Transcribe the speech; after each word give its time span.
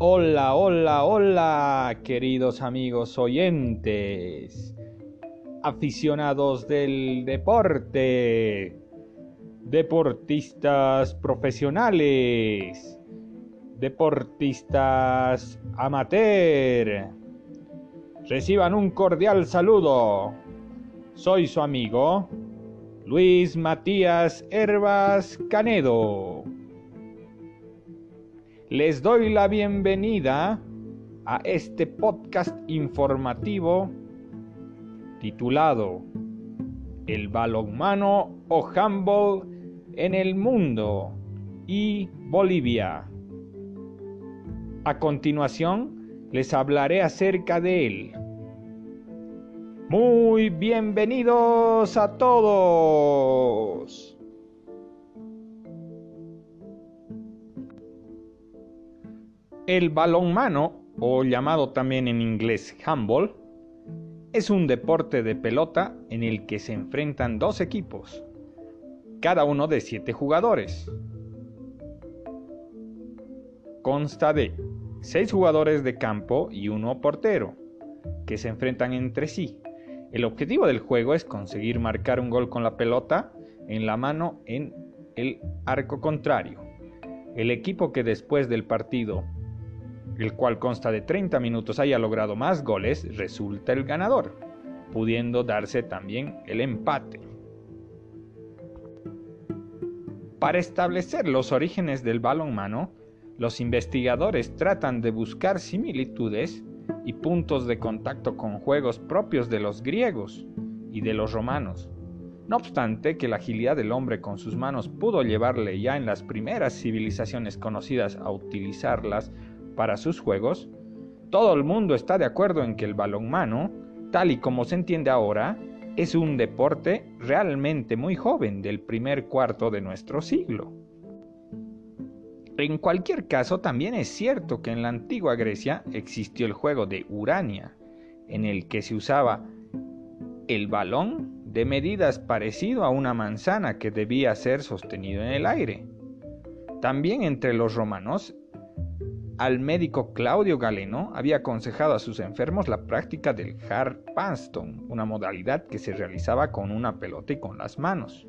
Hola, 0.00 0.54
hola, 0.54 1.02
hola, 1.02 1.98
queridos 2.04 2.62
amigos 2.62 3.18
oyentes, 3.18 4.72
aficionados 5.64 6.68
del 6.68 7.24
deporte, 7.24 8.78
deportistas 9.64 11.16
profesionales, 11.16 12.96
deportistas 13.80 15.58
amateur. 15.76 17.08
Reciban 18.28 18.74
un 18.74 18.90
cordial 18.90 19.46
saludo. 19.46 20.32
Soy 21.14 21.48
su 21.48 21.60
amigo 21.60 22.28
Luis 23.04 23.56
Matías 23.56 24.44
Herbas 24.52 25.40
Canedo 25.50 26.44
les 28.70 29.00
doy 29.00 29.30
la 29.30 29.48
bienvenida 29.48 30.60
a 31.24 31.40
este 31.44 31.86
podcast 31.86 32.54
informativo 32.66 33.90
titulado 35.20 36.02
El 37.06 37.28
balonmano 37.28 38.30
o 38.48 38.68
handball 38.74 39.48
en 39.94 40.14
el 40.14 40.34
mundo 40.34 41.12
y 41.66 42.10
Bolivia. 42.26 43.08
A 44.84 44.98
continuación 44.98 46.28
les 46.32 46.52
hablaré 46.52 47.00
acerca 47.00 47.62
de 47.62 47.86
él. 47.86 48.12
Muy 49.88 50.50
bienvenidos 50.50 51.96
a 51.96 52.18
todos. 52.18 54.17
El 59.68 59.90
balonmano, 59.90 60.80
o 60.98 61.24
llamado 61.24 61.74
también 61.74 62.08
en 62.08 62.22
inglés 62.22 62.74
handball, 62.86 63.34
es 64.32 64.48
un 64.48 64.66
deporte 64.66 65.22
de 65.22 65.36
pelota 65.36 65.94
en 66.08 66.22
el 66.22 66.46
que 66.46 66.58
se 66.58 66.72
enfrentan 66.72 67.38
dos 67.38 67.60
equipos, 67.60 68.24
cada 69.20 69.44
uno 69.44 69.66
de 69.68 69.82
siete 69.82 70.14
jugadores. 70.14 70.90
Consta 73.82 74.32
de 74.32 74.54
seis 75.02 75.32
jugadores 75.32 75.84
de 75.84 75.98
campo 75.98 76.48
y 76.50 76.70
uno 76.70 77.02
portero, 77.02 77.54
que 78.24 78.38
se 78.38 78.48
enfrentan 78.48 78.94
entre 78.94 79.28
sí. 79.28 79.58
El 80.12 80.24
objetivo 80.24 80.66
del 80.66 80.78
juego 80.78 81.12
es 81.12 81.26
conseguir 81.26 81.78
marcar 81.78 82.20
un 82.20 82.30
gol 82.30 82.48
con 82.48 82.62
la 82.62 82.78
pelota 82.78 83.34
en 83.66 83.84
la 83.84 83.98
mano 83.98 84.40
en 84.46 84.72
el 85.16 85.42
arco 85.66 86.00
contrario. 86.00 86.58
El 87.36 87.50
equipo 87.50 87.92
que 87.92 88.02
después 88.02 88.48
del 88.48 88.64
partido 88.64 89.24
el 90.18 90.34
cual 90.34 90.58
consta 90.58 90.90
de 90.90 91.00
30 91.00 91.38
minutos, 91.40 91.78
haya 91.78 91.98
logrado 91.98 92.36
más 92.36 92.64
goles, 92.64 93.16
resulta 93.16 93.72
el 93.72 93.84
ganador, 93.84 94.36
pudiendo 94.92 95.44
darse 95.44 95.82
también 95.82 96.36
el 96.46 96.60
empate. 96.60 97.20
Para 100.38 100.58
establecer 100.58 101.26
los 101.28 101.52
orígenes 101.52 102.02
del 102.02 102.20
balonmano, 102.20 102.92
los 103.38 103.60
investigadores 103.60 104.54
tratan 104.56 105.00
de 105.00 105.10
buscar 105.10 105.60
similitudes 105.60 106.64
y 107.04 107.12
puntos 107.12 107.66
de 107.66 107.78
contacto 107.78 108.36
con 108.36 108.58
juegos 108.58 108.98
propios 108.98 109.48
de 109.48 109.60
los 109.60 109.82
griegos 109.82 110.46
y 110.90 111.00
de 111.00 111.14
los 111.14 111.32
romanos. 111.32 111.88
No 112.48 112.56
obstante 112.56 113.18
que 113.18 113.28
la 113.28 113.36
agilidad 113.36 113.76
del 113.76 113.92
hombre 113.92 114.20
con 114.20 114.38
sus 114.38 114.56
manos 114.56 114.88
pudo 114.88 115.22
llevarle 115.22 115.80
ya 115.80 115.96
en 115.96 116.06
las 116.06 116.22
primeras 116.22 116.72
civilizaciones 116.72 117.58
conocidas 117.58 118.16
a 118.16 118.30
utilizarlas 118.30 119.30
para 119.78 119.96
sus 119.96 120.18
juegos, 120.18 120.68
todo 121.30 121.54
el 121.54 121.62
mundo 121.62 121.94
está 121.94 122.18
de 122.18 122.24
acuerdo 122.24 122.64
en 122.64 122.74
que 122.74 122.84
el 122.84 122.94
balonmano, 122.94 123.70
tal 124.10 124.32
y 124.32 124.38
como 124.38 124.64
se 124.64 124.74
entiende 124.74 125.08
ahora, 125.08 125.56
es 125.94 126.16
un 126.16 126.36
deporte 126.36 127.04
realmente 127.20 127.96
muy 127.96 128.16
joven 128.16 128.60
del 128.60 128.80
primer 128.80 129.26
cuarto 129.26 129.70
de 129.70 129.80
nuestro 129.80 130.20
siglo. 130.20 130.72
En 132.56 132.78
cualquier 132.78 133.28
caso, 133.28 133.60
también 133.60 133.94
es 133.94 134.08
cierto 134.08 134.62
que 134.62 134.72
en 134.72 134.82
la 134.82 134.88
antigua 134.88 135.36
Grecia 135.36 135.84
existió 135.92 136.44
el 136.44 136.54
juego 136.54 136.86
de 136.86 137.06
Urania, 137.08 137.76
en 138.26 138.46
el 138.46 138.66
que 138.66 138.82
se 138.82 138.96
usaba 138.96 139.44
el 140.48 140.66
balón 140.66 141.44
de 141.52 141.64
medidas 141.64 142.18
parecido 142.18 142.82
a 142.82 142.90
una 142.90 143.14
manzana 143.14 143.78
que 143.78 143.92
debía 143.92 144.34
ser 144.34 144.60
sostenido 144.64 145.22
en 145.22 145.28
el 145.28 145.46
aire. 145.46 145.86
También 146.80 147.22
entre 147.22 147.54
los 147.54 147.76
romanos 147.76 148.34
al 149.38 149.60
médico 149.60 150.12
Claudio 150.12 150.58
Galeno 150.58 151.12
había 151.14 151.36
aconsejado 151.36 151.94
a 151.94 152.00
sus 152.00 152.18
enfermos 152.18 152.66
la 152.66 152.86
práctica 152.86 153.32
del 153.32 153.56
hard 153.70 153.98
una 154.88 155.04
modalidad 155.04 155.66
que 155.66 155.78
se 155.78 155.92
realizaba 155.92 156.50
con 156.50 156.72
una 156.72 156.98
pelota 156.98 157.32
y 157.32 157.40
con 157.40 157.56
las 157.56 157.78
manos. 157.78 158.26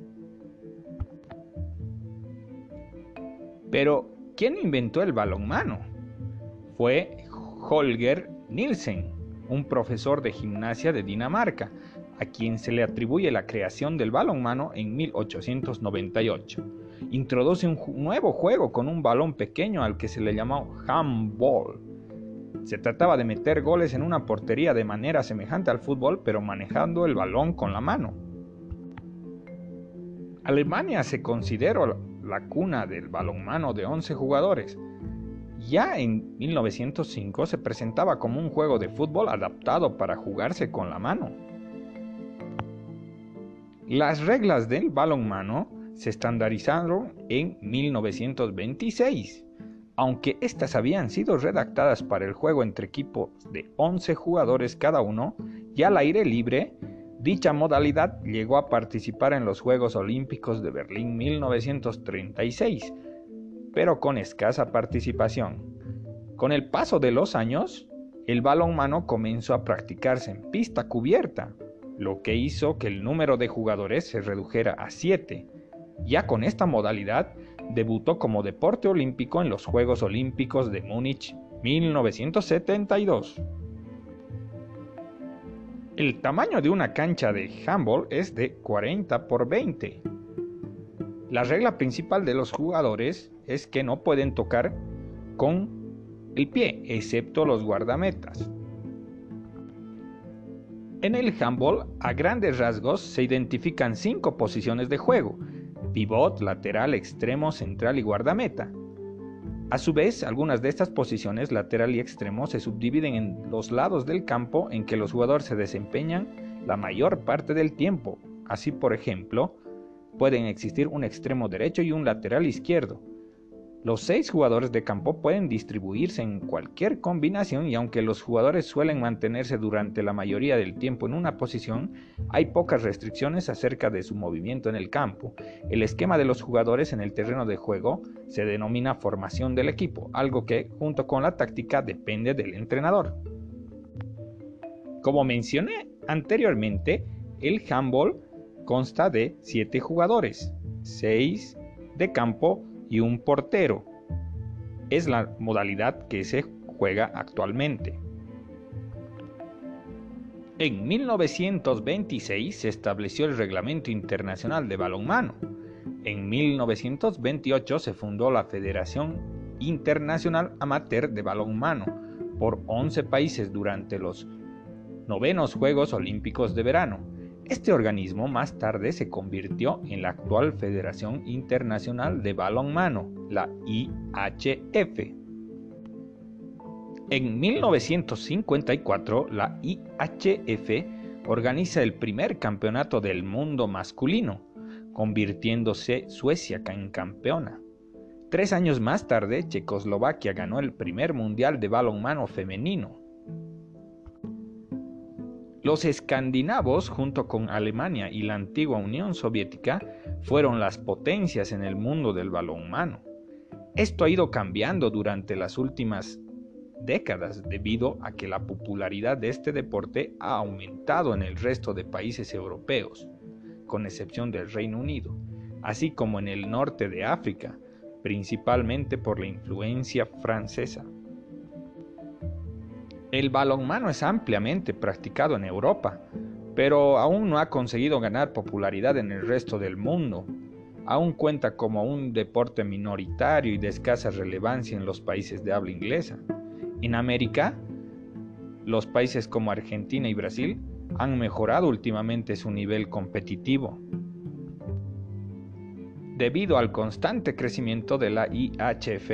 Pero, 3.72 4.16
¿quién 4.38 4.56
inventó 4.58 5.02
el 5.02 5.14
balonmano? 5.14 5.80
Fue 6.78 7.18
Holger 7.31 8.30
Nielsen, 8.48 9.12
un 9.50 9.66
profesor 9.66 10.22
de 10.22 10.31
gimnasia 10.31 10.94
de 10.94 11.03
Dinamarca, 11.03 11.72
a 12.19 12.25
quien 12.25 12.59
se 12.59 12.72
le 12.72 12.84
atribuye 12.84 13.31
la 13.31 13.46
creación 13.48 13.98
del 13.98 14.12
balonmano 14.12 14.72
en 14.75 14.96
1898 14.96 16.66
introduce 17.12 17.68
un 17.68 17.78
nuevo 18.04 18.32
juego 18.32 18.72
con 18.72 18.88
un 18.88 19.02
balón 19.02 19.34
pequeño 19.34 19.84
al 19.84 19.98
que 19.98 20.08
se 20.08 20.22
le 20.22 20.34
llamó 20.34 20.76
handball. 20.88 21.80
Se 22.64 22.78
trataba 22.78 23.18
de 23.18 23.24
meter 23.24 23.62
goles 23.62 23.94
en 23.94 24.02
una 24.02 24.26
portería 24.26 24.74
de 24.74 24.84
manera 24.84 25.24
semejante 25.24 25.72
al 25.72 25.80
fútbol, 25.80 26.22
pero 26.24 26.42
manejando 26.42 27.06
el 27.06 27.16
balón 27.16 27.54
con 27.54 27.74
la 27.74 27.82
mano. 27.82 28.14
Alemania 30.44 31.04
se 31.04 31.22
consideró 31.22 31.98
la 32.24 32.42
cuna 32.48 32.86
del 32.86 33.08
balonmano 33.08 33.74
de 33.74 33.86
11 33.86 34.14
jugadores. 34.14 34.78
Ya 35.68 36.00
en 36.00 36.38
1905 36.38 37.46
se 37.46 37.58
presentaba 37.58 38.18
como 38.18 38.40
un 38.40 38.50
juego 38.50 38.80
de 38.80 38.90
fútbol 38.90 39.30
adaptado 39.30 39.98
para 39.98 40.16
jugarse 40.16 40.72
con 40.72 40.90
la 40.90 41.00
mano. 41.00 41.31
Las 43.88 44.26
reglas 44.26 44.70
del 44.70 44.90
balonmano 44.90 45.68
se 46.00 46.10
estandarizaron 46.10 47.12
en 47.28 47.58
1926, 47.62 49.46
aunque 49.98 50.38
estas 50.40 50.78
habían 50.78 51.10
sido 51.10 51.38
redactadas 51.38 52.04
para 52.04 52.24
el 52.24 52.32
juego 52.32 52.64
entre 52.64 52.88
equipos 52.88 53.32
de 53.52 53.70
11 53.76 54.16
jugadores 54.16 54.78
cada 54.78 55.02
uno, 55.02 55.36
y 55.76 55.84
al 55.84 55.98
aire 55.98 56.24
libre, 56.24 56.74
dicha 57.20 57.52
modalidad 57.52 58.24
llegó 58.24 58.56
a 58.56 58.70
participar 58.70 59.34
en 59.34 59.44
los 59.44 59.60
Juegos 59.60 59.98
Olímpicos 59.98 60.64
de 60.64 60.72
Berlín 60.72 61.18
1936, 61.18 62.94
pero 63.74 64.00
con 64.00 64.18
escasa 64.18 64.72
participación. 64.72 65.62
Con 66.38 66.54
el 66.54 66.70
paso 66.70 67.00
de 67.00 67.12
los 67.12 67.36
años, 67.36 67.90
el 68.26 68.42
balonmano 68.42 69.06
comenzó 69.06 69.54
a 69.54 69.66
practicarse 69.66 70.31
en 70.31 70.50
pista 70.50 70.88
cubierta, 70.88 71.54
lo 71.98 72.22
que 72.22 72.36
hizo 72.36 72.78
que 72.78 72.88
el 72.88 73.04
número 73.04 73.36
de 73.36 73.50
jugadores 73.50 74.08
se 74.08 74.22
redujera 74.22 74.72
a 74.72 74.90
7, 74.90 75.59
ya 76.06 76.28
con 76.28 76.44
esta 76.44 76.66
modalidad, 76.66 77.34
debutó 77.72 78.18
como 78.20 78.44
deporte 78.44 78.88
olímpico 78.88 79.42
en 79.42 79.50
los 79.50 79.66
Juegos 79.66 80.04
Olímpicos 80.04 80.72
de 80.72 80.82
Múnich 80.82 81.36
1972. 81.64 83.42
El 85.98 86.22
tamaño 86.22 86.62
de 86.62 86.70
una 86.70 86.94
cancha 86.94 87.34
de 87.34 87.52
handball 87.68 88.08
es 88.10 88.34
de 88.34 88.54
40 88.54 89.28
por 89.28 89.48
20. 89.48 90.02
La 91.30 91.44
regla 91.44 91.78
principal 91.78 92.25
de 92.25 92.34
los 92.34 92.51
jugadores 92.51 93.31
es 93.48 93.68
que 93.68 93.84
no 93.84 94.01
pueden 94.01 94.34
tocar 94.34 94.74
con 95.38 95.69
el 96.36 96.48
pie, 96.48 96.81
excepto 96.86 97.46
los 97.46 97.63
guardametas. 97.63 98.50
En 101.01 101.16
el 101.16 101.34
handball, 101.42 101.86
a 102.00 102.13
grandes 102.13 102.57
rasgos, 102.57 103.01
se 103.01 103.24
identifican 103.24 103.96
cinco 103.96 104.38
posiciones 104.38 104.90
de 104.90 104.98
juego, 104.98 105.38
pivot, 105.94 106.41
lateral, 106.41 106.94
extremo, 106.94 107.51
central 107.51 108.00
y 108.00 108.01
guardameta. 108.01 108.71
A 109.71 109.77
su 109.77 109.94
vez, 109.94 110.24
algunas 110.24 110.62
de 110.62 110.69
estas 110.69 110.89
posiciones, 110.89 111.51
lateral 111.51 111.95
y 111.95 112.00
extremo, 112.00 112.47
se 112.47 112.59
subdividen 112.59 113.15
en 113.15 113.51
los 113.51 113.71
lados 113.71 114.06
del 114.06 114.25
campo 114.25 114.68
en 114.71 114.86
que 114.86 114.97
los 114.97 115.12
jugadores 115.12 115.45
se 115.45 115.56
desempeñan 115.56 116.63
la 116.65 116.75
mayor 116.75 117.19
parte 117.19 117.53
del 117.53 117.74
tiempo. 117.74 118.18
Así, 118.47 118.71
por 118.71 118.94
ejemplo, 118.94 119.56
pueden 120.18 120.45
existir 120.45 120.88
un 120.88 121.03
extremo 121.03 121.50
derecho 121.50 121.83
y 121.83 121.91
un 121.91 122.03
lateral 122.03 122.47
izquierdo. 122.47 123.00
Los 123.81 124.02
seis 124.02 124.30
jugadores 124.30 124.74
de 124.74 124.84
campo 124.84 125.22
pueden 125.22 125.48
distribuirse 125.48 126.22
en 126.22 126.42
cualquier 126.42 127.00
combinación 127.00 127.66
y 127.66 127.76
aunque 127.76 128.02
los 128.02 128.22
jugadores 128.22 128.66
suelen 128.66 129.00
mantenerse 129.00 129.58
durante 129.58 130.04
la 130.04 130.12
mayoría 130.12 130.58
del 130.58 130.76
tiempo 130.76 131.08
en 131.08 131.14
una 131.14 131.38
posición, 131.38 131.94
hay 132.28 132.48
pocas 132.48 132.84
restricciones 132.84 133.48
acerca 133.48 133.90
de 133.90 134.04
su 134.04 134.16
movimiento 134.16 134.68
en 134.68 134.76
el 134.76 134.90
campo. 134.90 135.34
El 135.70 135.81
esquema 135.81 136.18
de 136.18 136.26
los 136.26 136.42
jugadores 136.42 136.92
en 136.92 137.00
el 137.00 137.14
terreno 137.14 137.46
de 137.46 137.56
juego 137.56 138.02
se 138.28 138.44
denomina 138.44 138.96
formación 138.96 139.56
del 139.56 139.70
equipo, 139.70 140.10
algo 140.12 140.46
que, 140.46 140.70
junto 140.78 141.08
con 141.08 141.24
la 141.24 141.38
táctica, 141.38 141.82
depende 141.82 142.34
del 142.34 142.56
entrenador. 142.56 143.16
Como 145.02 145.24
mencioné 145.24 145.88
anteriormente, 146.06 147.06
el 147.40 147.64
handball 147.72 148.20
consta 148.66 149.10
de 149.10 149.38
siete 149.42 149.80
jugadores, 149.80 150.52
seis 150.82 151.58
de 151.96 152.12
campo 152.12 152.66
y 152.89 153.00
un 153.00 153.19
portero. 153.19 153.86
Es 154.89 155.07
la 155.07 155.36
modalidad 155.39 156.07
que 156.07 156.24
se 156.24 156.44
juega 156.77 157.12
actualmente. 157.13 158.00
En 160.57 160.88
1926 160.88 162.56
se 162.56 162.68
estableció 162.68 163.25
el 163.25 163.38
Reglamento 163.38 163.91
Internacional 163.91 164.68
de 164.68 164.75
Balonmano. 164.75 165.36
En 166.03 166.27
1928 166.27 167.80
se 167.80 167.94
fundó 167.94 168.31
la 168.31 168.44
Federación 168.45 169.21
Internacional 169.59 170.53
Amateur 170.59 171.12
de 171.12 171.21
Balonmano 171.21 171.86
por 172.39 172.62
11 172.68 173.03
países 173.03 173.53
durante 173.53 174.00
los 174.00 174.27
novenos 175.07 175.53
Juegos 175.53 175.94
Olímpicos 175.94 176.56
de 176.56 176.63
Verano 176.63 177.19
este 177.50 177.74
organismo 177.74 178.28
más 178.28 178.57
tarde 178.60 178.92
se 178.92 179.10
convirtió 179.10 179.81
en 179.88 180.04
la 180.04 180.10
actual 180.10 180.54
Federación 180.54 181.24
Internacional 181.25 182.22
de 182.22 182.34
Balonmano, 182.34 183.10
la 183.30 183.50
IHF. 183.66 185.00
En 187.10 187.40
1954, 187.40 189.28
la 189.31 189.60
IHF 189.63 190.86
organiza 191.28 191.81
el 191.81 191.96
primer 191.96 192.38
campeonato 192.38 193.01
del 193.01 193.24
mundo 193.24 193.68
masculino, 193.68 194.42
convirtiéndose 194.94 196.07
Suecia 196.07 196.62
en 196.68 196.92
campeona. 196.92 197.60
Tres 198.30 198.54
años 198.54 198.80
más 198.80 199.07
tarde, 199.07 199.48
Checoslovaquia 199.48 200.34
ganó 200.34 200.60
el 200.60 200.72
primer 200.72 201.16
mundial 201.16 201.60
de 201.60 201.68
balonmano 201.68 202.28
femenino, 202.28 203.00
los 205.62 205.84
escandinavos, 205.84 206.90
junto 206.90 207.28
con 207.28 207.50
Alemania 207.50 208.10
y 208.10 208.24
la 208.24 208.36
antigua 208.36 208.78
Unión 208.78 209.14
Soviética, 209.14 209.82
fueron 210.22 210.60
las 210.60 210.78
potencias 210.78 211.52
en 211.52 211.64
el 211.64 211.76
mundo 211.76 212.14
del 212.14 212.30
balonmano. 212.30 213.02
Esto 213.76 214.06
ha 214.06 214.10
ido 214.10 214.32
cambiando 214.32 214.90
durante 214.90 215.36
las 215.36 215.58
últimas 215.58 216.20
décadas 216.82 217.44
debido 217.44 217.98
a 218.02 218.14
que 218.14 218.28
la 218.28 218.46
popularidad 218.46 219.18
de 219.18 219.30
este 219.30 219.52
deporte 219.52 220.14
ha 220.20 220.38
aumentado 220.38 221.14
en 221.14 221.24
el 221.24 221.36
resto 221.36 221.74
de 221.74 221.84
países 221.84 222.34
europeos, 222.34 223.08
con 223.66 223.86
excepción 223.86 224.32
del 224.32 224.52
Reino 224.52 224.80
Unido, 224.80 225.16
así 225.62 225.92
como 225.92 226.20
en 226.20 226.30
el 226.30 226.50
norte 226.50 226.88
de 226.88 227.04
África, 227.04 227.58
principalmente 228.02 228.98
por 228.98 229.20
la 229.20 229.28
influencia 229.28 230.06
francesa. 230.22 230.86
El 233.12 233.32
balonmano 233.32 233.90
es 233.90 234.04
ampliamente 234.04 234.72
practicado 234.72 235.36
en 235.36 235.44
Europa, 235.44 236.00
pero 236.56 237.00
aún 237.00 237.28
no 237.28 237.40
ha 237.40 237.50
conseguido 237.50 238.00
ganar 238.00 238.34
popularidad 238.34 238.98
en 238.98 239.12
el 239.12 239.26
resto 239.26 239.58
del 239.58 239.78
mundo. 239.78 240.28
Aún 240.86 241.14
cuenta 241.14 241.56
como 241.56 241.84
un 241.84 242.14
deporte 242.14 242.64
minoritario 242.64 243.56
y 243.56 243.58
de 243.58 243.70
escasa 243.70 244.12
relevancia 244.12 244.78
en 244.78 244.86
los 244.86 245.02
países 245.02 245.44
de 245.44 245.54
habla 245.54 245.72
inglesa. 245.72 246.20
En 246.84 246.94
América, 246.94 247.56
los 248.66 248.86
países 248.86 249.28
como 249.28 249.52
Argentina 249.52 250.08
y 250.08 250.14
Brasil 250.14 250.62
han 251.00 251.18
mejorado 251.18 251.68
últimamente 251.68 252.36
su 252.36 252.52
nivel 252.52 252.90
competitivo. 252.90 253.80
Debido 256.18 256.60
al 256.60 256.72
constante 256.72 257.36
crecimiento 257.36 257.98
de 257.98 258.12
la 258.12 258.28
IHF, 258.32 259.10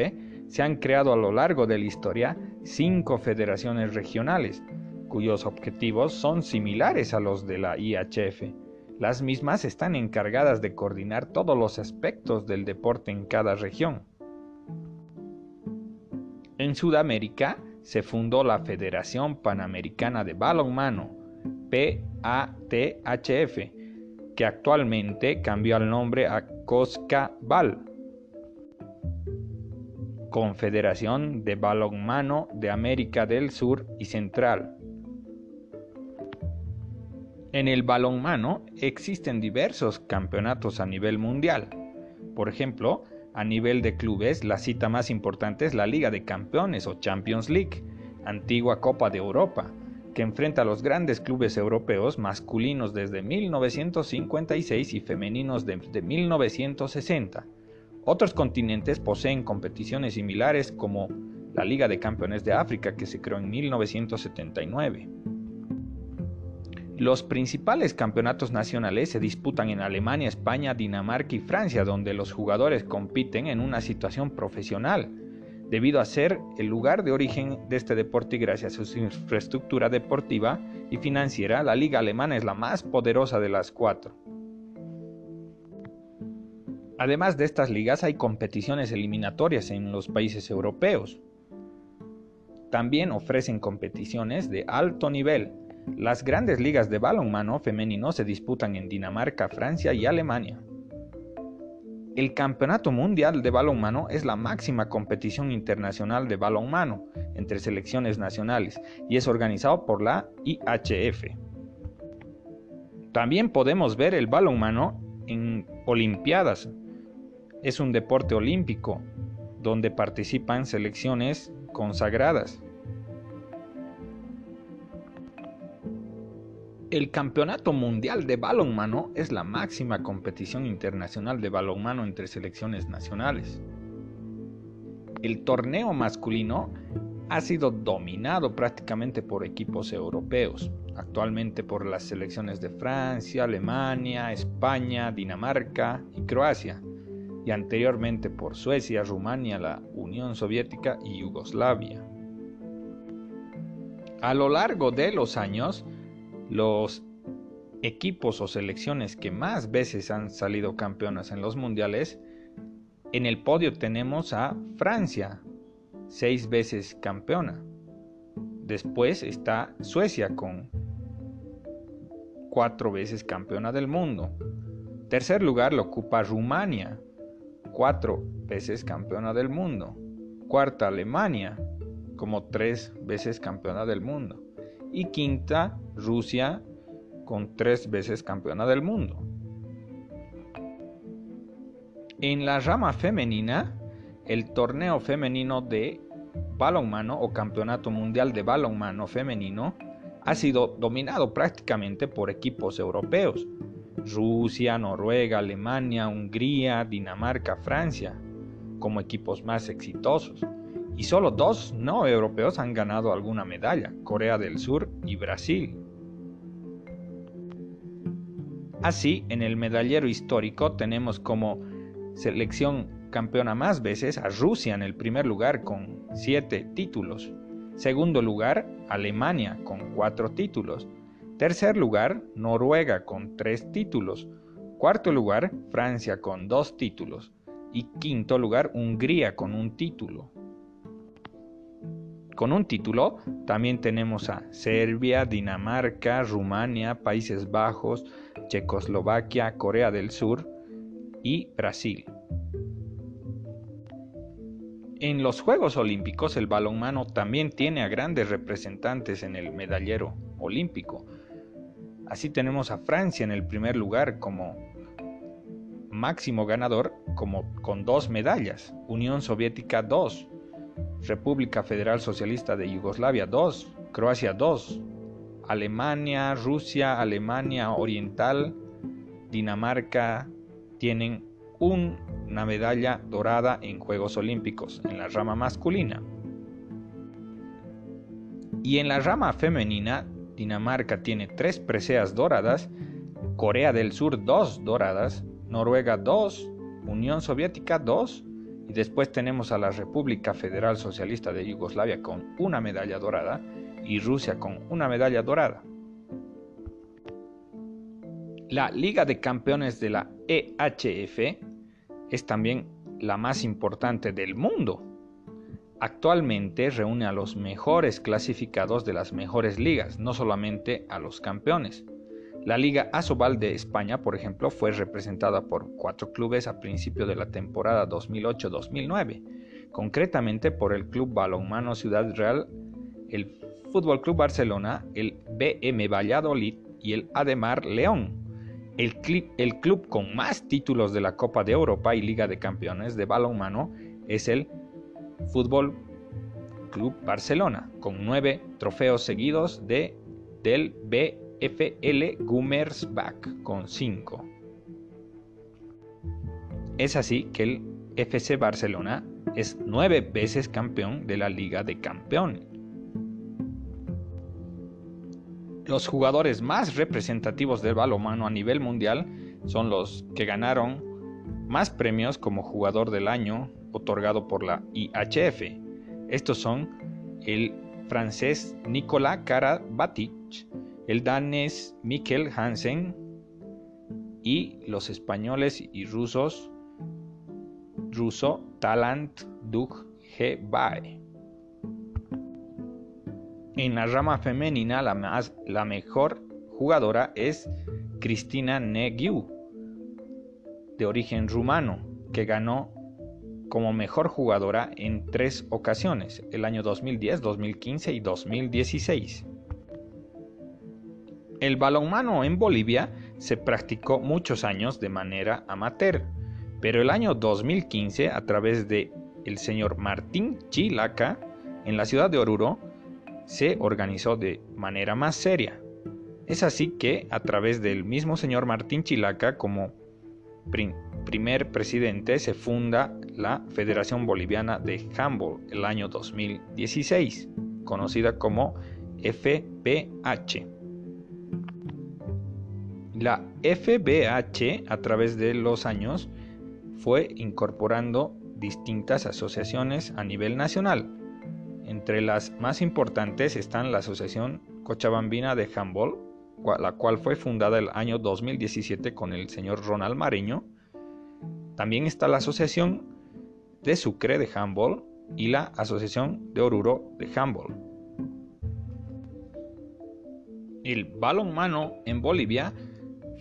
se 0.47 0.63
han 0.63 0.77
creado 0.77 1.13
a 1.13 1.17
lo 1.17 1.31
largo 1.31 1.65
de 1.65 1.77
la 1.77 1.85
historia 1.85 2.37
cinco 2.65 3.19
federaciones 3.19 3.93
regionales, 3.93 4.61
cuyos 5.07 5.45
objetivos 5.45 6.13
son 6.13 6.41
similares 6.41 7.13
a 7.13 7.19
los 7.19 7.45
de 7.45 7.59
la 7.59 7.77
IHF. 7.77 8.43
Las 8.99 9.21
mismas 9.21 9.65
están 9.65 9.95
encargadas 9.95 10.61
de 10.61 10.73
coordinar 10.73 11.27
todos 11.27 11.57
los 11.57 11.79
aspectos 11.79 12.45
del 12.47 12.65
deporte 12.65 13.11
en 13.11 13.25
cada 13.25 13.55
región. 13.55 14.01
En 16.57 16.75
Sudamérica 16.75 17.57
se 17.83 18.01
fundó 18.01 18.43
la 18.43 18.59
Federación 18.59 19.35
Panamericana 19.35 20.23
de 20.23 20.33
Balonmano, 20.33 21.11
PATHF, 21.69 23.57
que 24.35 24.45
actualmente 24.45 25.41
cambió 25.41 25.77
el 25.77 25.89
nombre 25.89 26.27
a 26.27 26.47
COSCA-BAL 26.65 27.85
Confederación 30.35 31.45
de 31.45 31.55
Balonmano 31.55 32.49
de 32.53 32.69
América 32.69 33.25
del 33.25 33.51
Sur 33.51 33.87
y 33.99 34.03
Central. 34.03 34.75
En 37.53 37.69
el 37.69 37.83
balonmano 37.83 38.65
existen 38.81 39.39
diversos 39.39 39.99
campeonatos 39.99 40.81
a 40.81 40.85
nivel 40.85 41.19
mundial. 41.19 41.69
Por 42.35 42.49
ejemplo, 42.49 43.05
a 43.33 43.45
nivel 43.45 43.81
de 43.81 43.95
clubes, 43.95 44.43
la 44.43 44.57
cita 44.57 44.89
más 44.89 45.09
importante 45.09 45.63
es 45.63 45.73
la 45.73 45.87
Liga 45.87 46.11
de 46.11 46.25
Campeones 46.25 46.85
o 46.85 46.99
Champions 46.99 47.49
League, 47.49 47.81
antigua 48.25 48.81
Copa 48.81 49.09
de 49.09 49.19
Europa, 49.19 49.71
que 50.13 50.23
enfrenta 50.23 50.63
a 50.63 50.65
los 50.65 50.83
grandes 50.83 51.21
clubes 51.21 51.55
europeos 51.55 52.19
masculinos 52.19 52.93
desde 52.93 53.21
1956 53.21 54.95
y 54.95 54.99
femeninos 54.99 55.65
desde 55.65 56.01
1960. 56.01 57.45
Otros 58.07 58.35
continentes 58.35 58.99
poseen 58.99 59.41
competiciones 59.41 60.13
similares 60.13 60.71
como 60.71 61.07
la 61.55 61.65
Liga 61.65 61.87
de 61.87 61.97
Campeones 61.97 62.43
de 62.43 62.53
África 62.53 62.95
que 62.95 63.07
se 63.07 63.19
creó 63.19 63.39
en 63.39 63.49
1979. 63.49 65.09
Los 66.97 67.23
principales 67.23 67.95
campeonatos 67.95 68.51
nacionales 68.51 69.09
se 69.09 69.19
disputan 69.19 69.69
en 69.69 69.81
Alemania, 69.81 70.27
España, 70.27 70.75
Dinamarca 70.75 71.35
y 71.35 71.39
Francia, 71.39 71.83
donde 71.83 72.13
los 72.13 72.31
jugadores 72.31 72.83
compiten 72.83 73.47
en 73.47 73.59
una 73.59 73.81
situación 73.81 74.29
profesional, 74.29 75.09
debido 75.71 75.99
a 75.99 76.05
ser 76.05 76.39
el 76.59 76.67
lugar 76.67 77.03
de 77.03 77.11
origen 77.11 77.57
de 77.69 77.75
este 77.77 77.95
deporte 77.95 78.35
y 78.35 78.39
gracias 78.39 78.77
a 78.77 78.85
su 78.85 78.99
infraestructura 78.99 79.89
deportiva 79.89 80.59
y 80.91 80.97
financiera, 80.97 81.63
la 81.63 81.75
liga 81.75 81.97
alemana 81.97 82.37
es 82.37 82.43
la 82.43 82.53
más 82.53 82.83
poderosa 82.83 83.39
de 83.39 83.49
las 83.49 83.71
cuatro. 83.71 84.15
Además 86.97 87.35
de 87.35 87.43
estas 87.43 87.69
ligas 87.69 88.03
hay 88.03 88.13
competiciones 88.13 88.91
eliminatorias 88.91 89.69
en 89.69 89.91
los 89.91 90.07
países 90.07 90.49
europeos. 90.49 91.19
También 92.71 93.11
ofrecen 93.11 93.59
competiciones 93.59 94.49
de 94.49 94.63
alto 94.67 95.09
nivel. 95.09 95.51
Las 95.97 96.23
grandes 96.23 96.59
ligas 96.59 96.89
de 96.89 96.99
balonmano 96.99 97.59
femenino 97.59 98.11
se 98.11 98.23
disputan 98.23 98.75
en 98.75 98.87
Dinamarca, 98.87 99.49
Francia 99.49 99.93
y 99.93 100.05
Alemania. 100.05 100.59
El 102.15 102.33
Campeonato 102.33 102.93
Mundial 102.93 103.41
de 103.41 103.51
Balonmano 103.51 104.07
es 104.09 104.23
la 104.23 104.37
máxima 104.37 104.87
competición 104.87 105.51
internacional 105.51 106.29
de 106.29 106.37
balonmano 106.37 107.07
entre 107.35 107.59
selecciones 107.59 108.17
nacionales 108.17 108.79
y 109.09 109.17
es 109.17 109.27
organizado 109.27 109.85
por 109.85 110.01
la 110.01 110.29
IHF. 110.45 111.25
También 113.11 113.49
podemos 113.49 113.97
ver 113.97 114.15
el 114.15 114.27
balonmano 114.27 115.01
en 115.27 115.67
Olimpiadas, 115.85 116.69
es 117.65 117.79
un 117.79 117.91
deporte 117.91 118.35
olímpico 118.35 119.01
donde 119.63 119.89
participan 119.89 120.67
selecciones 120.67 121.51
consagradas. 121.73 122.61
El 126.91 127.09
Campeonato 127.09 127.73
Mundial 127.73 128.27
de 128.27 128.35
Balonmano 128.35 129.09
es 129.15 129.31
la 129.31 129.43
máxima 129.43 130.03
competición 130.03 130.67
internacional 130.67 131.41
de 131.41 131.49
balonmano 131.49 132.03
entre 132.03 132.27
selecciones 132.27 132.87
nacionales. 132.87 133.59
El 135.23 135.43
torneo 135.43 135.91
masculino 135.91 136.71
ha 137.29 137.41
sido 137.41 137.71
dominado 137.71 138.55
prácticamente 138.55 139.23
por 139.23 139.43
equipos 139.43 139.91
europeos, 139.91 140.71
actualmente 140.95 141.63
por 141.63 141.87
las 141.87 142.03
selecciones 142.03 142.61
de 142.61 142.69
Francia, 142.69 143.45
Alemania, 143.45 144.31
España, 144.31 145.11
Dinamarca 145.11 146.03
y 146.15 146.21
Croacia 146.27 146.79
y 147.45 147.51
anteriormente 147.51 148.29
por 148.29 148.55
Suecia, 148.55 149.03
Rumania, 149.03 149.59
la 149.59 149.81
Unión 149.93 150.35
Soviética 150.35 150.97
y 151.05 151.19
Yugoslavia. 151.19 152.03
A 154.21 154.33
lo 154.33 154.49
largo 154.49 154.91
de 154.91 155.11
los 155.11 155.37
años, 155.37 155.85
los 156.49 157.03
equipos 157.83 158.41
o 158.41 158.47
selecciones 158.47 159.15
que 159.15 159.29
más 159.29 159.69
veces 159.69 160.09
han 160.09 160.31
salido 160.31 160.75
campeonas 160.75 161.31
en 161.31 161.41
los 161.41 161.55
mundiales 161.55 162.19
En 163.11 163.25
el 163.25 163.43
podio 163.43 163.71
tenemos 163.71 164.33
a 164.33 164.57
Francia, 164.77 165.39
seis 166.07 166.49
veces 166.49 166.97
campeona. 167.01 167.61
Después 168.35 169.23
está 169.23 169.73
Suecia 169.79 170.35
con 170.35 170.69
cuatro 172.49 172.91
veces 172.91 173.23
campeona 173.23 173.71
del 173.71 173.87
mundo. 173.87 174.31
Tercer 175.07 175.43
lugar 175.43 175.71
lo 175.71 175.83
ocupa 175.83 176.23
Rumania, 176.23 176.99
cuatro 177.75 178.23
veces 178.47 178.85
campeona 178.85 179.33
del 179.33 179.49
mundo. 179.49 179.95
Cuarta 180.47 180.87
Alemania, 180.87 181.59
como 182.15 182.45
tres 182.45 182.93
veces 183.01 183.39
campeona 183.39 183.85
del 183.85 183.99
mundo. 184.01 184.41
Y 184.91 185.11
quinta 185.11 185.77
Rusia, 185.95 186.63
con 187.25 187.57
tres 187.57 187.89
veces 187.89 188.23
campeona 188.23 188.65
del 188.65 188.81
mundo. 188.81 189.21
En 192.21 192.45
la 192.45 192.61
rama 192.61 192.93
femenina, 192.93 193.77
el 194.25 194.53
torneo 194.53 195.01
femenino 195.01 195.61
de 195.61 195.99
balonmano 196.57 197.19
o 197.19 197.33
campeonato 197.33 197.91
mundial 197.91 198.31
de 198.31 198.41
balonmano 198.41 199.05
femenino 199.05 199.75
ha 200.21 200.33
sido 200.33 200.67
dominado 200.79 201.33
prácticamente 201.33 202.07
por 202.07 202.29
equipos 202.29 202.79
europeos. 202.79 203.45
Rusia, 204.13 204.77
Noruega, 204.77 205.39
Alemania, 205.39 206.07
Hungría, 206.07 206.85
Dinamarca, 206.85 207.55
Francia, 207.57 208.13
como 208.79 208.99
equipos 208.99 209.43
más 209.43 209.69
exitosos. 209.69 210.45
Y 210.97 211.03
solo 211.03 211.31
dos 211.31 211.73
no 211.77 212.07
europeos 212.07 212.57
han 212.59 212.73
ganado 212.73 213.11
alguna 213.11 213.43
medalla, 213.43 213.93
Corea 214.03 214.37
del 214.37 214.57
Sur 214.57 214.89
y 215.05 215.15
Brasil. 215.15 215.75
Así, 218.81 219.25
en 219.29 219.41
el 219.41 219.57
medallero 219.57 220.07
histórico 220.07 220.73
tenemos 220.73 221.19
como 221.19 221.59
selección 222.13 222.87
campeona 223.09 223.55
más 223.55 223.81
veces 223.81 224.17
a 224.17 224.29
Rusia 224.29 224.75
en 224.75 224.83
el 224.83 224.95
primer 224.95 225.25
lugar 225.25 225.63
con 225.63 226.03
7 226.13 226.67
títulos. 226.75 227.33
Segundo 227.75 228.21
lugar, 228.21 228.69
Alemania 228.89 229.57
con 229.63 229.95
4 229.95 230.31
títulos. 230.31 230.87
Tercer 231.37 231.75
lugar, 231.75 232.21
Noruega 232.33 233.03
con 233.03 233.35
3 233.35 233.73
títulos. 233.73 234.25
Cuarto 234.77 235.11
lugar, 235.11 235.51
Francia 235.69 236.21
con 236.21 236.47
2 236.47 236.77
títulos. 236.77 237.33
Y 237.73 237.89
quinto 237.99 238.37
lugar, 238.37 238.71
Hungría 238.73 239.35
con 239.35 239.53
un 239.53 239.75
título. 239.75 240.31
Con 242.37 242.53
un 242.53 242.63
título 242.63 243.17
también 243.45 243.81
tenemos 243.81 244.29
a 244.29 244.43
Serbia, 244.51 245.25
Dinamarca, 245.25 246.23
Rumania, 246.23 247.03
Países 247.03 247.51
Bajos, 247.51 248.05
Checoslovaquia, 248.47 249.57
Corea 249.57 249.91
del 249.91 250.11
Sur 250.11 250.49
y 251.21 251.49
Brasil. 251.57 252.05
En 255.01 255.21
los 255.21 255.41
Juegos 255.41 255.75
Olímpicos 255.75 256.37
el 256.37 256.47
balonmano 256.47 257.05
también 257.05 257.49
tiene 257.49 257.83
a 257.83 257.89
grandes 257.89 258.29
representantes 258.29 259.23
en 259.23 259.35
el 259.35 259.51
medallero 259.51 260.13
olímpico. 260.39 261.05
Así 262.07 262.29
tenemos 262.29 262.71
a 262.71 262.77
Francia 262.77 263.23
en 263.23 263.31
el 263.31 263.45
primer 263.45 263.75
lugar 263.75 264.19
como 264.19 264.55
máximo 265.89 266.45
ganador 266.45 266.93
como 267.15 267.51
con 267.61 267.85
dos 267.85 268.09
medallas, 268.09 268.73
Unión 268.87 269.21
Soviética 269.21 269.81
2, 269.81 270.27
República 271.07 271.63
Federal 271.63 271.99
Socialista 271.99 272.55
de 272.55 272.69
Yugoslavia 272.69 273.25
2, 273.25 273.73
Croacia 273.91 274.33
2, 274.33 274.81
Alemania, 275.47 276.35
Rusia, 276.35 276.99
Alemania 276.99 277.71
Oriental, 277.71 278.53
Dinamarca 279.31 280.27
tienen 280.79 281.23
una 281.59 282.45
medalla 282.45 283.01
dorada 283.09 283.59
en 283.61 283.79
Juegos 283.79 284.17
Olímpicos 284.17 284.81
en 284.89 284.97
la 284.97 285.07
rama 285.07 285.35
masculina. 285.35 286.01
Y 288.63 288.79
en 288.79 288.87
la 288.87 288.99
rama 288.99 289.31
femenina, 289.33 290.05
Dinamarca 290.35 291.01
tiene 291.01 291.27
tres 291.27 291.59
preseas 291.59 292.15
doradas, 292.15 292.69
Corea 293.35 293.73
del 293.73 293.91
Sur 293.91 294.23
dos 294.23 294.63
doradas, 294.63 295.23
Noruega 295.47 295.97
dos, 295.97 296.49
Unión 296.85 297.21
Soviética 297.21 297.79
dos, 297.79 298.23
y 298.67 298.73
después 298.73 299.11
tenemos 299.11 299.51
a 299.51 299.57
la 299.57 299.71
República 299.71 300.33
Federal 300.33 300.77
Socialista 300.77 301.31
de 301.31 301.45
Yugoslavia 301.45 302.01
con 302.01 302.35
una 302.39 302.61
medalla 302.61 302.99
dorada 302.99 303.41
y 303.83 303.99
Rusia 303.99 304.39
con 304.39 304.59
una 304.69 304.87
medalla 304.87 305.21
dorada. 305.21 305.63
La 308.49 308.69
Liga 308.69 309.05
de 309.05 309.19
Campeones 309.19 309.79
de 309.79 309.89
la 309.89 310.09
EHF 310.27 311.19
es 312.11 312.25
también 312.25 312.67
la 312.99 313.17
más 313.17 313.43
importante 313.43 314.11
del 314.11 314.35
mundo. 314.35 314.84
Actualmente 315.85 316.71
reúne 316.71 317.05
a 317.05 317.11
los 317.11 317.35
mejores 317.35 317.99
clasificados 317.99 318.85
de 318.85 318.93
las 318.93 319.13
mejores 319.13 319.59
ligas, 319.59 319.99
no 319.99 320.15
solamente 320.15 320.87
a 320.89 320.97
los 320.97 321.21
campeones. 321.21 321.85
La 322.43 322.57
Liga 322.57 322.89
Asobal 322.91 323.37
de 323.37 323.53
España, 323.53 324.01
por 324.01 324.15
ejemplo, 324.15 324.49
fue 324.49 324.71
representada 324.71 325.43
por 325.43 325.69
cuatro 325.77 326.11
clubes 326.11 326.47
a 326.47 326.59
principio 326.59 327.05
de 327.05 327.15
la 327.15 327.27
temporada 327.27 327.87
2008-2009, 327.87 329.69
concretamente 329.71 330.49
por 330.49 330.73
el 330.73 330.87
Club 330.87 331.13
Balonmano 331.13 331.75
Ciudad 331.75 332.11
Real, 332.15 332.47
el 333.09 333.37
Fútbol 333.71 334.01
Club 334.01 334.15
Barcelona, 334.15 334.83
el 334.95 335.19
BM 335.37 335.87
Valladolid 335.87 336.55
y 336.81 336.93
el 336.93 337.11
Ademar 337.13 337.63
León. 337.63 338.11
El, 338.77 338.95
club 339.61 339.87
con 339.87 340.15
más 340.15 340.47
títulos 340.47 340.93
de 340.93 341.01
la 341.01 341.15
Copa 341.15 341.43
de 341.43 341.51
Europa 341.51 341.93
y 341.93 342.01
Liga 342.01 342.27
de 342.27 342.39
Campeones 342.39 342.95
de 342.95 343.05
balonmano 343.05 343.71
es 344.07 344.27
el 344.27 344.49
Fútbol 345.31 345.75
Club 346.71 346.93
Barcelona, 347.05 347.69
con 347.79 348.05
nueve 348.05 348.41
trofeos 348.57 349.03
seguidos 349.03 349.65
de, 349.67 349.95
del 350.43 350.75
BFL 350.83 352.23
Gummersbach, 352.23 353.43
con 353.43 353.67
cinco. 353.67 354.25
Es 356.77 356.95
así 356.95 357.25
que 357.31 357.43
el 357.43 357.61
FC 357.95 358.35
Barcelona 358.35 359.05
es 359.35 359.57
nueve 359.65 360.01
veces 360.01 360.49
campeón 360.49 361.07
de 361.07 361.17
la 361.17 361.29
Liga 361.29 361.63
de 361.63 361.79
Campeones. 361.79 362.45
Los 365.65 365.87
jugadores 365.87 366.41
más 366.41 366.75
representativos 366.75 367.61
del 367.61 367.73
balonmano 367.73 368.27
a 368.27 368.29
nivel 368.29 368.59
mundial 368.59 369.07
son 369.45 369.69
los 369.69 370.05
que 370.13 370.25
ganaron 370.25 370.83
más 371.47 371.69
premios 371.69 372.17
como 372.17 372.43
jugador 372.43 372.91
del 372.91 373.07
año 373.07 373.49
otorgado 373.75 374.27
por 374.27 374.43
la 374.43 374.63
IHF. 374.73 375.41
Estos 376.09 376.37
son 376.37 376.69
el 377.25 377.53
francés 377.89 378.55
Nicolas 378.67 379.19
Karabatic, 379.25 380.11
el 380.87 381.03
danés 381.03 381.75
Mikkel 381.83 382.29
Hansen 382.35 382.95
y 384.23 384.59
los 384.67 384.89
españoles 384.89 385.61
y 385.73 385.85
rusos 385.85 386.49
ruso 387.91 388.41
Talant 388.59 389.21
Duk 389.43 389.85
Bae. 390.49 391.01
En 393.57 393.75
la 393.75 393.85
rama 393.85 394.17
femenina, 394.17 394.81
la, 394.81 394.95
más, 394.95 395.33
la 395.45 395.65
mejor 395.65 396.21
jugadora 396.57 397.11
es 397.15 397.49
Cristina 397.99 398.59
Negiu, 398.59 399.27
de 400.77 400.85
origen 400.85 401.27
rumano, 401.27 401.79
que 402.11 402.25
ganó 402.25 402.71
como 403.49 403.73
mejor 403.73 404.07
jugadora 404.07 404.71
en 404.75 405.05
tres 405.07 405.45
ocasiones, 405.49 406.23
el 406.31 406.45
año 406.45 406.63
2010, 406.63 407.21
2015 407.21 407.93
y 407.93 407.99
2016. 407.99 409.25
El 411.41 411.57
balonmano 411.57 412.23
en 412.23 412.39
Bolivia 412.39 412.93
se 413.17 413.37
practicó 413.37 413.99
muchos 413.99 414.43
años 414.43 414.79
de 414.79 414.89
manera 414.89 415.43
amateur, 415.47 416.03
pero 416.61 416.81
el 416.81 416.89
año 416.89 417.13
2015, 417.13 418.09
a 418.09 418.25
través 418.25 418.67
de 418.67 418.91
el 419.25 419.37
señor 419.37 419.77
Martín 419.77 420.39
Chilaca, 420.49 421.19
en 421.65 421.77
la 421.77 421.85
ciudad 421.85 422.09
de 422.09 422.17
Oruro, 422.17 422.59
se 423.25 423.57
organizó 423.59 424.15
de 424.15 424.41
manera 424.55 424.95
más 424.95 425.15
seria. 425.15 425.59
Es 426.27 426.41
así 426.43 426.69
que, 426.69 427.07
a 427.11 427.19
través 427.19 427.61
del 427.61 427.83
mismo 427.83 428.17
señor 428.17 428.45
Martín 428.45 428.83
Chilaca 428.83 429.37
como 429.37 429.73
primer 430.49 431.51
presidente, 431.51 432.19
se 432.19 432.33
funda 432.33 432.93
la 433.15 433.43
Federación 433.49 434.05
Boliviana 434.05 434.59
de 434.59 434.89
Handball 434.97 435.41
el 435.49 435.65
año 435.65 435.87
2016, 435.87 437.29
conocida 437.63 438.17
como 438.17 438.55
FBH. 439.03 440.47
La 442.99 443.23
FBH, 443.43 444.63
a 444.67 444.77
través 444.77 445.17
de 445.17 445.33
los 445.33 445.65
años, 445.65 446.09
fue 446.77 447.09
incorporando 447.15 448.15
distintas 448.37 449.05
asociaciones 449.05 449.93
a 449.97 450.03
nivel 450.03 450.37
nacional, 450.37 450.95
entre 451.67 452.01
las 452.01 452.31
más 452.39 452.61
importantes 452.61 453.35
están 453.35 453.71
la 453.71 453.79
Asociación 453.79 454.41
Cochabambina 454.63 455.35
de 455.35 455.49
Handball, 455.55 455.95
la 456.59 456.73
cual 456.73 456.97
fue 456.97 457.15
fundada 457.15 457.59
el 457.59 457.69
año 457.73 457.97
2017 457.97 458.93
con 458.93 459.13
el 459.13 459.29
señor 459.29 459.65
Ronald 459.65 459.95
Mariño. 459.95 460.43
También 461.55 461.85
está 461.85 462.07
la 462.07 462.17
Asociación 462.17 462.83
de 463.63 463.75
Sucre 463.75 464.17
de 464.17 464.29
Handball 464.33 464.83
y 465.17 465.27
la 465.27 465.45
Asociación 465.57 466.33
de 466.33 466.41
Oruro 466.41 466.91
de 466.99 467.09
Handball. 467.15 467.55
El 470.63 470.85
balonmano 470.85 471.73
en 471.85 472.01
Bolivia 472.01 472.53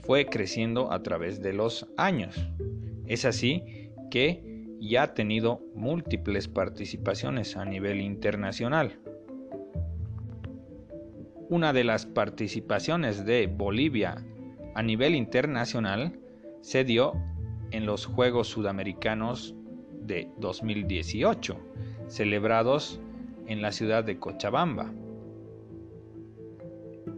fue 0.04 0.26
creciendo 0.26 0.93
a 0.93 1.02
través 1.02 1.40
de 1.40 1.52
los 1.52 1.87
años. 1.97 2.50
Es 3.07 3.25
así 3.25 3.90
que 4.11 4.54
ya 4.81 5.04
ha 5.04 5.14
tenido 5.14 5.61
múltiples 5.75 6.49
participaciones 6.49 7.57
a 7.57 7.64
nivel 7.64 8.00
internacional. 8.00 8.99
Una 11.50 11.74
de 11.74 11.84
las 11.84 12.06
participaciones 12.06 13.26
de 13.26 13.46
Bolivia 13.46 14.24
a 14.74 14.82
nivel 14.82 15.14
internacional 15.14 16.18
se 16.62 16.84
dio 16.84 17.12
en 17.70 17.84
los 17.84 18.06
Juegos 18.06 18.48
Sudamericanos 18.48 19.54
de 20.00 20.30
2018, 20.38 21.56
celebrados 22.06 22.98
en 23.46 23.60
la 23.60 23.72
ciudad 23.72 24.04
de 24.04 24.18
Cochabamba. 24.18 24.90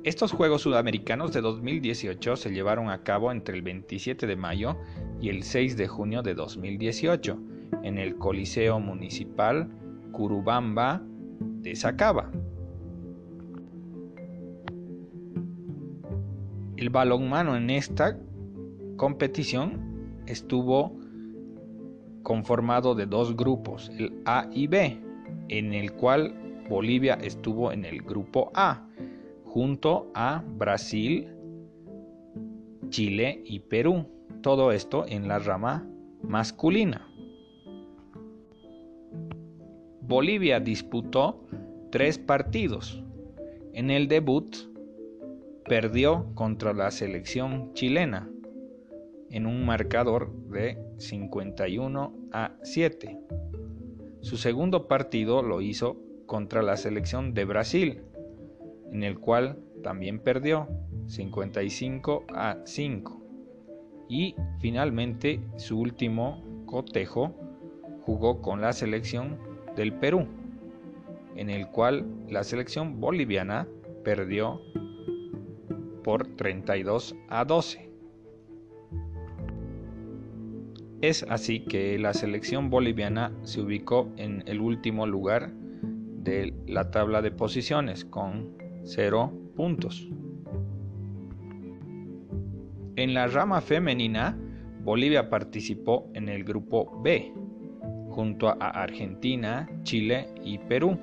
Estos 0.02 0.32
Juegos 0.32 0.62
Sudamericanos 0.62 1.32
de 1.32 1.40
2018 1.40 2.34
se 2.34 2.50
llevaron 2.50 2.90
a 2.90 3.04
cabo 3.04 3.30
entre 3.30 3.56
el 3.56 3.62
27 3.62 4.26
de 4.26 4.36
mayo 4.36 4.76
y 5.20 5.28
el 5.28 5.44
6 5.44 5.76
de 5.76 5.86
junio 5.86 6.22
de 6.22 6.34
2018 6.34 7.38
en 7.84 7.98
el 7.98 8.16
Coliseo 8.16 8.80
Municipal 8.80 9.68
Curubamba 10.10 11.00
de 11.60 11.76
Sacaba. 11.76 12.30
El 16.76 16.90
balonmano 16.90 17.56
en 17.56 17.70
esta 17.70 18.18
competición 18.96 20.22
estuvo 20.26 20.92
conformado 22.22 22.94
de 22.94 23.06
dos 23.06 23.34
grupos, 23.34 23.90
el 23.98 24.20
A 24.26 24.48
y 24.52 24.66
B, 24.66 25.00
en 25.48 25.72
el 25.72 25.92
cual 25.92 26.34
Bolivia 26.68 27.14
estuvo 27.14 27.72
en 27.72 27.84
el 27.84 28.02
grupo 28.02 28.50
A 28.54 28.86
junto 29.44 30.10
a 30.14 30.44
Brasil, 30.46 31.28
Chile 32.90 33.42
y 33.46 33.60
Perú. 33.60 34.06
Todo 34.42 34.70
esto 34.70 35.06
en 35.08 35.28
la 35.28 35.38
rama 35.38 35.88
masculina. 36.22 37.08
Bolivia 40.02 40.60
disputó 40.60 41.42
tres 41.90 42.18
partidos. 42.18 43.02
En 43.72 43.90
el 43.90 44.08
debut 44.08 44.56
perdió 45.68 46.26
contra 46.34 46.72
la 46.72 46.90
selección 46.90 47.72
chilena 47.74 48.30
en 49.30 49.46
un 49.46 49.66
marcador 49.66 50.32
de 50.50 50.78
51 50.98 52.14
a 52.32 52.52
7. 52.62 53.18
Su 54.20 54.36
segundo 54.36 54.86
partido 54.86 55.42
lo 55.42 55.60
hizo 55.60 55.96
contra 56.26 56.62
la 56.62 56.76
selección 56.76 57.34
de 57.34 57.44
Brasil 57.44 58.02
en 58.92 59.02
el 59.02 59.18
cual 59.18 59.58
también 59.82 60.20
perdió 60.20 60.68
55 61.06 62.24
a 62.34 62.58
5. 62.64 63.22
Y 64.08 64.34
finalmente 64.60 65.40
su 65.56 65.78
último 65.80 66.42
cotejo 66.66 67.34
jugó 68.02 68.40
con 68.40 68.60
la 68.60 68.72
selección 68.72 69.38
del 69.74 69.92
Perú, 69.92 70.26
en 71.34 71.50
el 71.50 71.68
cual 71.68 72.06
la 72.28 72.44
selección 72.44 73.00
boliviana 73.00 73.68
perdió 74.04 74.60
por 76.06 76.36
32 76.36 77.16
a 77.28 77.44
12. 77.44 77.90
Es 81.02 81.26
así 81.28 81.64
que 81.64 81.98
la 81.98 82.14
selección 82.14 82.70
boliviana 82.70 83.32
se 83.42 83.60
ubicó 83.60 84.12
en 84.16 84.44
el 84.46 84.60
último 84.60 85.04
lugar 85.08 85.52
de 85.52 86.54
la 86.68 86.92
tabla 86.92 87.22
de 87.22 87.32
posiciones 87.32 88.04
con 88.04 88.56
0 88.84 89.32
puntos. 89.56 90.08
En 92.94 93.12
la 93.12 93.26
rama 93.26 93.60
femenina, 93.60 94.38
Bolivia 94.84 95.28
participó 95.28 96.08
en 96.14 96.28
el 96.28 96.44
grupo 96.44 97.00
B, 97.02 97.32
junto 98.10 98.48
a 98.48 98.54
Argentina, 98.54 99.68
Chile 99.82 100.28
y 100.44 100.58
Perú. 100.58 100.96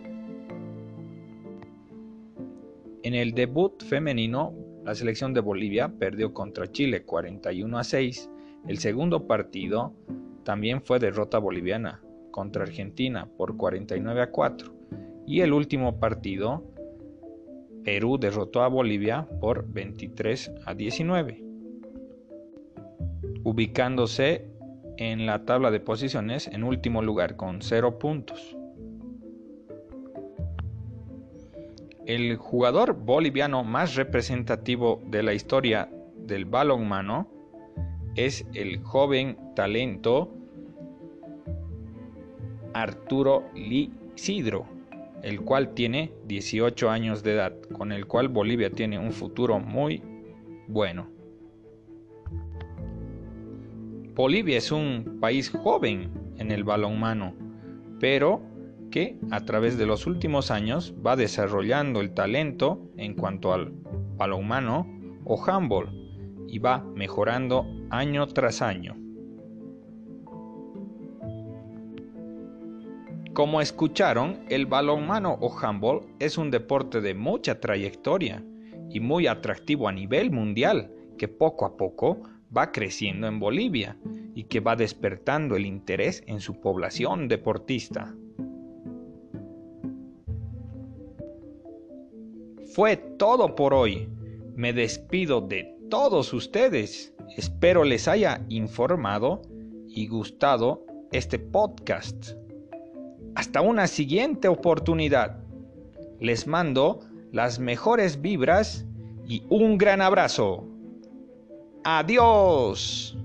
En 3.03 3.13
el 3.13 3.33
debut 3.33 3.83
femenino, 3.83 4.62
la 4.85 4.95
selección 4.95 5.33
de 5.33 5.39
Bolivia 5.39 5.87
perdió 5.87 6.33
contra 6.33 6.71
Chile 6.71 7.03
41 7.03 7.77
a 7.77 7.83
6. 7.83 8.29
El 8.67 8.77
segundo 8.77 9.27
partido 9.27 9.93
también 10.43 10.81
fue 10.81 10.99
derrota 10.99 11.37
boliviana 11.37 12.01
contra 12.31 12.63
Argentina 12.63 13.29
por 13.37 13.55
49 13.55 14.21
a 14.21 14.29
4. 14.31 14.73
Y 15.25 15.41
el 15.41 15.53
último 15.53 15.99
partido 15.99 16.63
Perú 17.83 18.17
derrotó 18.17 18.61
a 18.61 18.67
Bolivia 18.67 19.27
por 19.39 19.67
23 19.71 20.51
a 20.65 20.73
19, 20.73 21.43
ubicándose 23.43 24.47
en 24.97 25.25
la 25.25 25.45
tabla 25.45 25.71
de 25.71 25.79
posiciones 25.79 26.47
en 26.47 26.63
último 26.63 27.01
lugar 27.01 27.35
con 27.35 27.61
0 27.61 27.99
puntos. 27.99 28.57
El 32.05 32.35
jugador 32.37 32.93
boliviano 32.93 33.63
más 33.63 33.95
representativo 33.95 35.01
de 35.07 35.23
la 35.23 35.33
historia 35.33 35.89
del 36.15 36.45
balonmano 36.45 37.29
es 38.15 38.45
el 38.53 38.81
joven 38.83 39.37
talento 39.55 40.31
Arturo 42.73 43.43
Lisidro 43.55 44.73
el 45.23 45.39
cual 45.41 45.73
tiene 45.73 46.11
18 46.27 46.89
años 46.89 47.23
de 47.23 47.33
edad, 47.33 47.53
con 47.71 47.91
el 47.93 48.05
cual 48.05 48.27
Bolivia 48.27 48.69
tiene 48.69 48.99
un 48.99 49.13
futuro 49.13 49.57
muy 49.57 50.03
bueno. 50.67 51.09
Bolivia 54.13 54.57
es 54.57 54.71
un 54.71 55.17
país 55.21 55.49
joven 55.49 56.11
en 56.37 56.51
el 56.51 56.65
balonmano, 56.65 57.33
pero 58.01 58.41
que 58.93 59.17
a 59.31 59.39
través 59.43 59.75
de 59.79 59.87
los 59.87 60.05
últimos 60.05 60.51
años 60.51 60.93
va 61.03 61.15
desarrollando 61.15 61.99
el 61.99 62.13
talento 62.13 62.91
en 62.95 63.15
cuanto 63.15 63.51
al 63.51 63.73
balonmano 64.17 64.87
o 65.25 65.43
handball 65.43 65.89
y 66.47 66.59
va 66.59 66.83
mejorando 66.93 67.65
año 67.89 68.27
tras 68.27 68.61
año. 68.61 68.95
Como 73.33 73.61
escucharon, 73.61 74.41
el 74.49 74.67
balonmano 74.67 75.39
o 75.41 75.51
handball 75.57 76.01
es 76.19 76.37
un 76.37 76.51
deporte 76.51 77.01
de 77.01 77.15
mucha 77.15 77.59
trayectoria 77.59 78.45
y 78.91 78.99
muy 78.99 79.25
atractivo 79.25 79.87
a 79.87 79.91
nivel 79.91 80.29
mundial 80.29 80.91
que 81.17 81.27
poco 81.27 81.65
a 81.65 81.77
poco 81.77 82.21
va 82.55 82.71
creciendo 82.71 83.25
en 83.25 83.39
Bolivia 83.39 83.97
y 84.35 84.43
que 84.43 84.59
va 84.59 84.75
despertando 84.75 85.55
el 85.55 85.65
interés 85.65 86.23
en 86.27 86.41
su 86.41 86.61
población 86.61 87.27
deportista. 87.27 88.13
Fue 92.73 92.97
todo 92.97 93.53
por 93.53 93.71
hoy. 93.71 94.09
Me 94.55 94.73
despido 94.73 95.41
de 95.41 95.77
todos 95.91 96.33
ustedes. 96.33 97.13
Espero 97.37 97.83
les 97.83 98.07
haya 98.07 98.43
informado 98.49 99.43
y 99.87 100.07
gustado 100.07 100.83
este 101.11 101.37
podcast. 101.37 102.31
Hasta 103.35 103.61
una 103.61 103.85
siguiente 103.85 104.47
oportunidad. 104.47 105.37
Les 106.19 106.47
mando 106.47 107.01
las 107.31 107.59
mejores 107.59 108.19
vibras 108.19 108.87
y 109.27 109.43
un 109.49 109.77
gran 109.77 110.01
abrazo. 110.01 110.67
Adiós. 111.83 113.15